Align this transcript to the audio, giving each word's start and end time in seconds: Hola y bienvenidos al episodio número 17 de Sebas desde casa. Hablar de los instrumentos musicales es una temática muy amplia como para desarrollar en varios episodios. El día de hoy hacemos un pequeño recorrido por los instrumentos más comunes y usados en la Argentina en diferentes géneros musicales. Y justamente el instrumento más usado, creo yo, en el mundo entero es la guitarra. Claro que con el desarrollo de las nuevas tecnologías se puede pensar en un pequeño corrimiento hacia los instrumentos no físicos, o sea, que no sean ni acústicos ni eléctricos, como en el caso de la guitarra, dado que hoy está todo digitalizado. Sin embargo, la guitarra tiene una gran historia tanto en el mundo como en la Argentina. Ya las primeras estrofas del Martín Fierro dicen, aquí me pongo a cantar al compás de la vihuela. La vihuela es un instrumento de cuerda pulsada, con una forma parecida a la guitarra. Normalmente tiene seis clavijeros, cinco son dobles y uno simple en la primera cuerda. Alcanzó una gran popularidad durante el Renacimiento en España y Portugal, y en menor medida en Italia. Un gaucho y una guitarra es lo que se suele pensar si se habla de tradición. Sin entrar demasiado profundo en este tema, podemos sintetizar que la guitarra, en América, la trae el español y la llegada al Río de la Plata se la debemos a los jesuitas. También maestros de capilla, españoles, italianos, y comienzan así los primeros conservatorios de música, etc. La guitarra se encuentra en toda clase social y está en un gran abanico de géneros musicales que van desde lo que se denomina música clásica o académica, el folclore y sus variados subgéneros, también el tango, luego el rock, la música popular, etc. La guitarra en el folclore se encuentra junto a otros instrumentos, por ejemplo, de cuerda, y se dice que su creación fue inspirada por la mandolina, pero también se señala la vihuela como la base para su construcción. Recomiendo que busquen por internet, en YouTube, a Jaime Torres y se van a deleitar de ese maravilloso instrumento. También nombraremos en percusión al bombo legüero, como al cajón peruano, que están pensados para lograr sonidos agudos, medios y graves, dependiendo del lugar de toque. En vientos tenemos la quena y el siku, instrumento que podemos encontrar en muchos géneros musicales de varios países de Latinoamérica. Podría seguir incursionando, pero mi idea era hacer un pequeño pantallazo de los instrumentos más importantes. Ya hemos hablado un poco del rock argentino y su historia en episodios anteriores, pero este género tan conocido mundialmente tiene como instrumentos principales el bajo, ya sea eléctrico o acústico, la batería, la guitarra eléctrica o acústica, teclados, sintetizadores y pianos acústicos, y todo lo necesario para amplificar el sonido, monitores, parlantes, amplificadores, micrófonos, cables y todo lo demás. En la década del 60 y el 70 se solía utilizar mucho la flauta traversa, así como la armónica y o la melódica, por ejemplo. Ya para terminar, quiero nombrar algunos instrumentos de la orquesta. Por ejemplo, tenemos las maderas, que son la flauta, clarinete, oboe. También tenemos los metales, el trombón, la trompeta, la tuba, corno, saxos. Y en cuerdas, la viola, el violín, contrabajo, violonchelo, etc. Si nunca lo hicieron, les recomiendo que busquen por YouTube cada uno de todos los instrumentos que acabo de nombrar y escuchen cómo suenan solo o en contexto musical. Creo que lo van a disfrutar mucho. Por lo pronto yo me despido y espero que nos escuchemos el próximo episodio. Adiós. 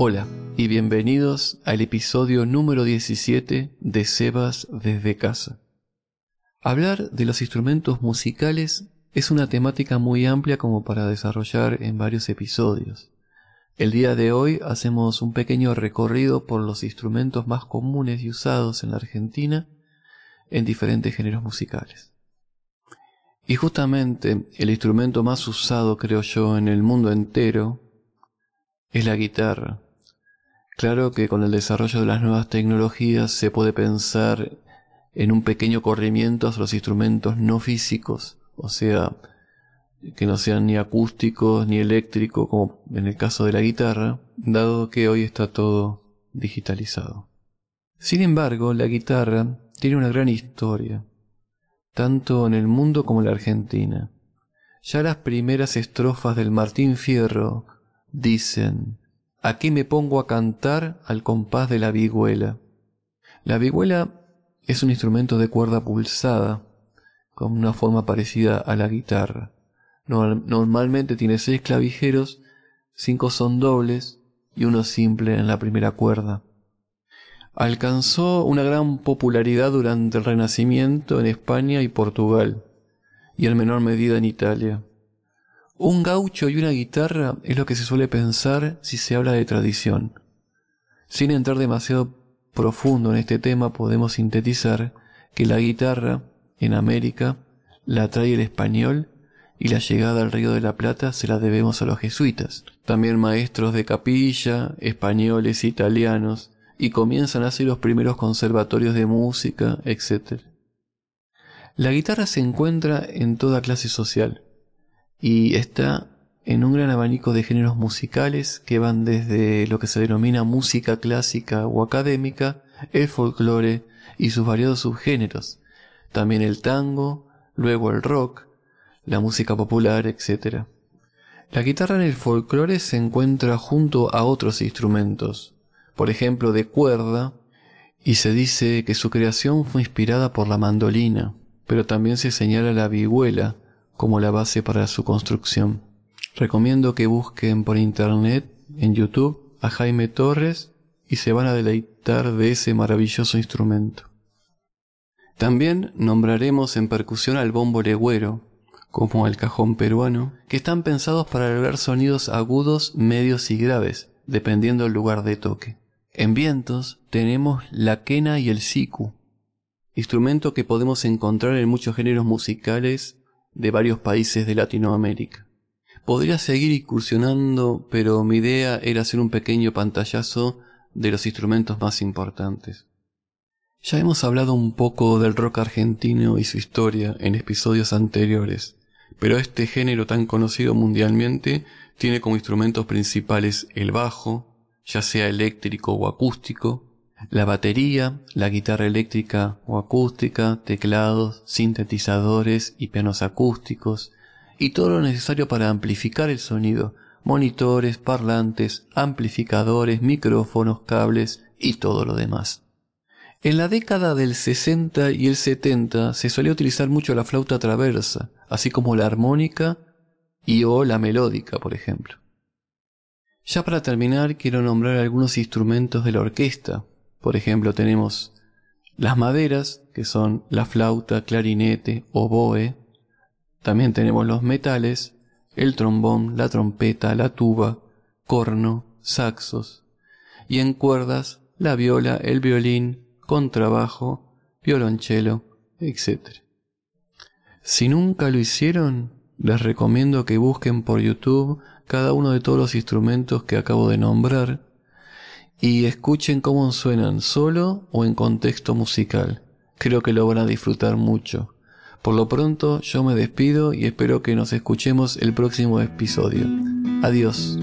Hola 0.00 0.28
y 0.56 0.68
bienvenidos 0.68 1.58
al 1.64 1.80
episodio 1.80 2.46
número 2.46 2.84
17 2.84 3.76
de 3.80 4.04
Sebas 4.04 4.68
desde 4.70 5.16
casa. 5.16 5.58
Hablar 6.62 7.10
de 7.10 7.24
los 7.24 7.40
instrumentos 7.40 8.00
musicales 8.00 8.84
es 9.12 9.32
una 9.32 9.48
temática 9.48 9.98
muy 9.98 10.24
amplia 10.24 10.56
como 10.56 10.84
para 10.84 11.08
desarrollar 11.08 11.82
en 11.82 11.98
varios 11.98 12.28
episodios. 12.28 13.10
El 13.76 13.90
día 13.90 14.14
de 14.14 14.30
hoy 14.30 14.60
hacemos 14.64 15.20
un 15.20 15.32
pequeño 15.32 15.74
recorrido 15.74 16.46
por 16.46 16.60
los 16.60 16.84
instrumentos 16.84 17.48
más 17.48 17.64
comunes 17.64 18.22
y 18.22 18.30
usados 18.30 18.84
en 18.84 18.92
la 18.92 18.98
Argentina 18.98 19.66
en 20.48 20.64
diferentes 20.64 21.12
géneros 21.12 21.42
musicales. 21.42 22.12
Y 23.48 23.56
justamente 23.56 24.46
el 24.58 24.70
instrumento 24.70 25.24
más 25.24 25.48
usado, 25.48 25.96
creo 25.96 26.22
yo, 26.22 26.56
en 26.56 26.68
el 26.68 26.84
mundo 26.84 27.10
entero 27.10 27.80
es 28.92 29.04
la 29.04 29.16
guitarra. 29.16 29.80
Claro 30.78 31.10
que 31.10 31.28
con 31.28 31.42
el 31.42 31.50
desarrollo 31.50 31.98
de 31.98 32.06
las 32.06 32.22
nuevas 32.22 32.48
tecnologías 32.48 33.32
se 33.32 33.50
puede 33.50 33.72
pensar 33.72 34.52
en 35.12 35.32
un 35.32 35.42
pequeño 35.42 35.82
corrimiento 35.82 36.46
hacia 36.46 36.60
los 36.60 36.72
instrumentos 36.72 37.36
no 37.36 37.58
físicos, 37.58 38.38
o 38.54 38.68
sea, 38.68 39.16
que 40.14 40.24
no 40.26 40.36
sean 40.36 40.66
ni 40.66 40.76
acústicos 40.76 41.66
ni 41.66 41.78
eléctricos, 41.78 42.48
como 42.48 42.80
en 42.94 43.08
el 43.08 43.16
caso 43.16 43.44
de 43.44 43.54
la 43.54 43.60
guitarra, 43.60 44.20
dado 44.36 44.88
que 44.88 45.08
hoy 45.08 45.24
está 45.24 45.52
todo 45.52 46.04
digitalizado. 46.32 47.28
Sin 47.98 48.22
embargo, 48.22 48.72
la 48.72 48.86
guitarra 48.86 49.58
tiene 49.80 49.96
una 49.96 50.10
gran 50.10 50.28
historia 50.28 51.04
tanto 51.92 52.46
en 52.46 52.54
el 52.54 52.68
mundo 52.68 53.04
como 53.04 53.18
en 53.18 53.26
la 53.26 53.32
Argentina. 53.32 54.12
Ya 54.84 55.02
las 55.02 55.16
primeras 55.16 55.76
estrofas 55.76 56.36
del 56.36 56.52
Martín 56.52 56.96
Fierro 56.96 57.66
dicen, 58.12 58.97
aquí 59.42 59.70
me 59.70 59.84
pongo 59.84 60.20
a 60.20 60.26
cantar 60.26 61.00
al 61.06 61.22
compás 61.22 61.68
de 61.68 61.78
la 61.78 61.90
vihuela. 61.90 62.58
La 63.44 63.58
vihuela 63.58 64.10
es 64.66 64.82
un 64.82 64.90
instrumento 64.90 65.38
de 65.38 65.48
cuerda 65.48 65.84
pulsada, 65.84 66.62
con 67.34 67.52
una 67.52 67.72
forma 67.72 68.04
parecida 68.04 68.58
a 68.58 68.76
la 68.76 68.88
guitarra. 68.88 69.52
Normalmente 70.06 71.16
tiene 71.16 71.38
seis 71.38 71.60
clavijeros, 71.60 72.40
cinco 72.94 73.30
son 73.30 73.60
dobles 73.60 74.20
y 74.56 74.64
uno 74.64 74.82
simple 74.82 75.34
en 75.34 75.46
la 75.46 75.58
primera 75.58 75.92
cuerda. 75.92 76.42
Alcanzó 77.54 78.44
una 78.44 78.62
gran 78.62 78.98
popularidad 78.98 79.72
durante 79.72 80.18
el 80.18 80.24
Renacimiento 80.24 81.20
en 81.20 81.26
España 81.26 81.82
y 81.82 81.88
Portugal, 81.88 82.64
y 83.36 83.46
en 83.46 83.56
menor 83.56 83.80
medida 83.80 84.18
en 84.18 84.24
Italia. 84.24 84.82
Un 85.80 86.02
gaucho 86.02 86.48
y 86.48 86.56
una 86.56 86.70
guitarra 86.70 87.36
es 87.44 87.56
lo 87.56 87.64
que 87.64 87.76
se 87.76 87.84
suele 87.84 88.08
pensar 88.08 88.78
si 88.82 88.96
se 88.96 89.14
habla 89.14 89.30
de 89.30 89.44
tradición. 89.44 90.12
Sin 91.06 91.30
entrar 91.30 91.56
demasiado 91.56 92.16
profundo 92.52 93.12
en 93.12 93.18
este 93.18 93.38
tema, 93.38 93.72
podemos 93.72 94.14
sintetizar 94.14 94.92
que 95.36 95.46
la 95.46 95.58
guitarra, 95.58 96.22
en 96.58 96.74
América, 96.74 97.36
la 97.86 98.08
trae 98.08 98.34
el 98.34 98.40
español 98.40 99.08
y 99.60 99.68
la 99.68 99.78
llegada 99.78 100.22
al 100.22 100.32
Río 100.32 100.50
de 100.50 100.60
la 100.60 100.76
Plata 100.76 101.12
se 101.12 101.28
la 101.28 101.38
debemos 101.38 101.80
a 101.80 101.84
los 101.84 102.00
jesuitas. 102.00 102.64
También 102.84 103.16
maestros 103.16 103.72
de 103.72 103.84
capilla, 103.84 104.74
españoles, 104.80 105.62
italianos, 105.62 106.50
y 106.76 106.90
comienzan 106.90 107.44
así 107.44 107.62
los 107.62 107.78
primeros 107.78 108.16
conservatorios 108.16 108.94
de 108.94 109.06
música, 109.06 109.78
etc. 109.84 110.40
La 111.76 111.92
guitarra 111.92 112.26
se 112.26 112.40
encuentra 112.40 113.06
en 113.08 113.36
toda 113.36 113.62
clase 113.62 113.88
social 113.88 114.42
y 115.20 115.56
está 115.56 116.06
en 116.44 116.64
un 116.64 116.72
gran 116.72 116.90
abanico 116.90 117.32
de 117.32 117.42
géneros 117.42 117.76
musicales 117.76 118.60
que 118.60 118.78
van 118.78 119.04
desde 119.04 119.66
lo 119.66 119.78
que 119.78 119.86
se 119.86 120.00
denomina 120.00 120.44
música 120.44 120.98
clásica 120.98 121.66
o 121.66 121.82
académica, 121.82 122.62
el 122.92 123.08
folclore 123.08 123.84
y 124.16 124.30
sus 124.30 124.46
variados 124.46 124.80
subgéneros, 124.80 125.58
también 126.12 126.42
el 126.42 126.62
tango, 126.62 127.26
luego 127.54 127.90
el 127.90 128.02
rock, 128.02 128.46
la 129.04 129.20
música 129.20 129.56
popular, 129.56 130.06
etc. 130.06 130.64
La 131.50 131.62
guitarra 131.62 131.96
en 131.96 132.02
el 132.02 132.14
folclore 132.14 132.78
se 132.78 132.96
encuentra 132.96 133.58
junto 133.58 134.14
a 134.14 134.24
otros 134.24 134.62
instrumentos, 134.62 135.54
por 135.96 136.10
ejemplo, 136.10 136.52
de 136.52 136.66
cuerda, 136.66 137.34
y 138.04 138.14
se 138.14 138.32
dice 138.32 138.84
que 138.84 138.94
su 138.94 139.10
creación 139.10 139.64
fue 139.64 139.82
inspirada 139.82 140.32
por 140.32 140.48
la 140.48 140.56
mandolina, 140.56 141.34
pero 141.66 141.84
también 141.84 142.16
se 142.16 142.30
señala 142.30 142.72
la 142.72 142.88
vihuela 142.88 143.56
como 143.98 144.20
la 144.20 144.30
base 144.30 144.62
para 144.62 144.86
su 144.86 145.02
construcción. 145.02 145.82
Recomiendo 146.36 146.94
que 146.94 147.08
busquen 147.08 147.64
por 147.64 147.76
internet, 147.76 148.48
en 148.76 148.94
YouTube, 148.94 149.56
a 149.60 149.70
Jaime 149.70 150.06
Torres 150.06 150.70
y 151.08 151.16
se 151.16 151.32
van 151.32 151.48
a 151.48 151.52
deleitar 151.52 152.32
de 152.34 152.52
ese 152.52 152.74
maravilloso 152.74 153.38
instrumento. 153.38 154.04
También 155.36 155.90
nombraremos 155.96 156.76
en 156.76 156.86
percusión 156.86 157.36
al 157.36 157.50
bombo 157.50 157.82
legüero, 157.82 158.40
como 158.92 159.26
al 159.26 159.36
cajón 159.36 159.74
peruano, 159.74 160.32
que 160.46 160.58
están 160.58 160.84
pensados 160.84 161.26
para 161.26 161.52
lograr 161.52 161.76
sonidos 161.76 162.28
agudos, 162.28 162.94
medios 162.94 163.50
y 163.50 163.56
graves, 163.56 164.10
dependiendo 164.28 164.84
del 164.84 164.92
lugar 164.92 165.24
de 165.24 165.34
toque. 165.34 165.76
En 166.12 166.34
vientos 166.34 167.00
tenemos 167.10 167.64
la 167.72 168.04
quena 168.04 168.38
y 168.38 168.48
el 168.48 168.60
siku, 168.60 169.12
instrumento 169.96 170.54
que 170.54 170.62
podemos 170.62 171.04
encontrar 171.04 171.56
en 171.56 171.68
muchos 171.68 171.96
géneros 171.96 172.24
musicales 172.24 173.17
de 173.58 173.70
varios 173.70 173.98
países 173.98 174.46
de 174.46 174.54
Latinoamérica. 174.54 175.46
Podría 176.06 176.38
seguir 176.38 176.72
incursionando, 176.72 177.86
pero 177.90 178.24
mi 178.24 178.38
idea 178.38 178.76
era 178.82 179.02
hacer 179.02 179.20
un 179.20 179.28
pequeño 179.28 179.72
pantallazo 179.72 180.60
de 180.94 181.10
los 181.10 181.26
instrumentos 181.26 181.78
más 181.78 182.00
importantes. 182.00 182.86
Ya 183.82 183.98
hemos 183.98 184.24
hablado 184.24 184.54
un 184.54 184.72
poco 184.72 185.18
del 185.18 185.36
rock 185.36 185.58
argentino 185.58 186.38
y 186.38 186.44
su 186.44 186.56
historia 186.56 187.16
en 187.20 187.34
episodios 187.34 187.92
anteriores, 187.92 188.76
pero 189.18 189.36
este 189.36 189.66
género 189.66 190.06
tan 190.06 190.26
conocido 190.26 190.74
mundialmente 190.74 191.64
tiene 191.98 192.20
como 192.20 192.36
instrumentos 192.36 192.86
principales 192.86 193.66
el 193.74 193.90
bajo, 193.90 194.56
ya 194.86 195.02
sea 195.02 195.28
eléctrico 195.28 195.92
o 195.92 196.08
acústico, 196.08 196.87
la 197.30 197.44
batería, 197.44 198.20
la 198.34 198.48
guitarra 198.48 198.86
eléctrica 198.86 199.58
o 199.66 199.78
acústica, 199.78 200.60
teclados, 200.64 201.42
sintetizadores 201.46 202.74
y 202.78 202.88
pianos 202.88 203.22
acústicos, 203.22 204.12
y 204.58 204.70
todo 204.70 204.90
lo 204.90 205.00
necesario 205.00 205.48
para 205.48 205.68
amplificar 205.68 206.30
el 206.30 206.38
sonido, 206.38 206.94
monitores, 207.24 207.98
parlantes, 207.98 208.86
amplificadores, 208.94 210.02
micrófonos, 210.02 210.80
cables 210.82 211.44
y 211.58 211.74
todo 211.74 212.04
lo 212.04 212.14
demás. 212.14 212.62
En 213.42 213.56
la 213.56 213.68
década 213.68 214.14
del 214.14 214.34
60 214.34 215.12
y 215.12 215.28
el 215.28 215.36
70 215.36 216.14
se 216.14 216.28
solía 216.28 216.52
utilizar 216.52 216.88
mucho 216.88 217.14
la 217.14 217.24
flauta 217.24 217.58
traversa, 217.58 218.30
así 218.48 218.70
como 218.70 218.96
la 218.96 219.06
armónica 219.06 219.78
y 220.44 220.64
o 220.64 220.84
la 220.84 220.98
melódica, 220.98 221.58
por 221.58 221.74
ejemplo. 221.74 222.16
Ya 223.44 223.64
para 223.64 223.82
terminar, 223.82 224.36
quiero 224.36 224.60
nombrar 224.60 224.96
algunos 224.96 225.38
instrumentos 225.38 226.04
de 226.04 226.12
la 226.12 226.20
orquesta. 226.20 226.84
Por 227.20 227.36
ejemplo, 227.36 227.72
tenemos 227.72 228.32
las 228.96 229.16
maderas, 229.16 229.82
que 229.94 230.04
son 230.04 230.44
la 230.50 230.64
flauta, 230.64 231.24
clarinete, 231.24 232.04
oboe. 232.12 232.74
También 233.62 233.92
tenemos 233.92 234.26
los 234.26 234.42
metales, 234.42 235.14
el 235.54 235.76
trombón, 235.76 236.36
la 236.36 236.48
trompeta, 236.48 237.14
la 237.14 237.30
tuba, 237.30 237.78
corno, 238.26 238.84
saxos. 239.00 239.84
Y 240.48 240.58
en 240.60 240.74
cuerdas, 240.74 241.40
la 241.58 241.76
viola, 241.76 242.16
el 242.16 242.40
violín, 242.40 243.06
contrabajo, 243.20 244.36
violonchelo, 244.62 245.44
etc. 245.80 246.42
Si 247.62 247.88
nunca 247.88 248.30
lo 248.30 248.38
hicieron, 248.38 249.12
les 249.38 249.60
recomiendo 249.60 250.24
que 250.24 250.38
busquen 250.38 250.82
por 250.82 251.00
YouTube 251.00 251.60
cada 251.86 252.12
uno 252.12 252.30
de 252.30 252.40
todos 252.40 252.58
los 252.58 252.74
instrumentos 252.74 253.44
que 253.44 253.56
acabo 253.56 253.88
de 253.88 253.98
nombrar 253.98 254.67
y 255.60 255.86
escuchen 255.86 256.40
cómo 256.40 256.70
suenan 256.72 257.20
solo 257.20 257.82
o 257.90 258.04
en 258.04 258.14
contexto 258.14 258.74
musical. 258.74 259.42
Creo 259.76 260.00
que 260.00 260.12
lo 260.12 260.26
van 260.26 260.38
a 260.38 260.46
disfrutar 260.46 260.96
mucho. 260.96 261.54
Por 262.02 262.14
lo 262.14 262.28
pronto 262.28 262.80
yo 262.80 263.02
me 263.02 263.14
despido 263.14 263.74
y 263.74 263.84
espero 263.84 264.22
que 264.22 264.36
nos 264.36 264.52
escuchemos 264.52 265.16
el 265.16 265.34
próximo 265.34 265.80
episodio. 265.80 266.46
Adiós. 267.02 267.58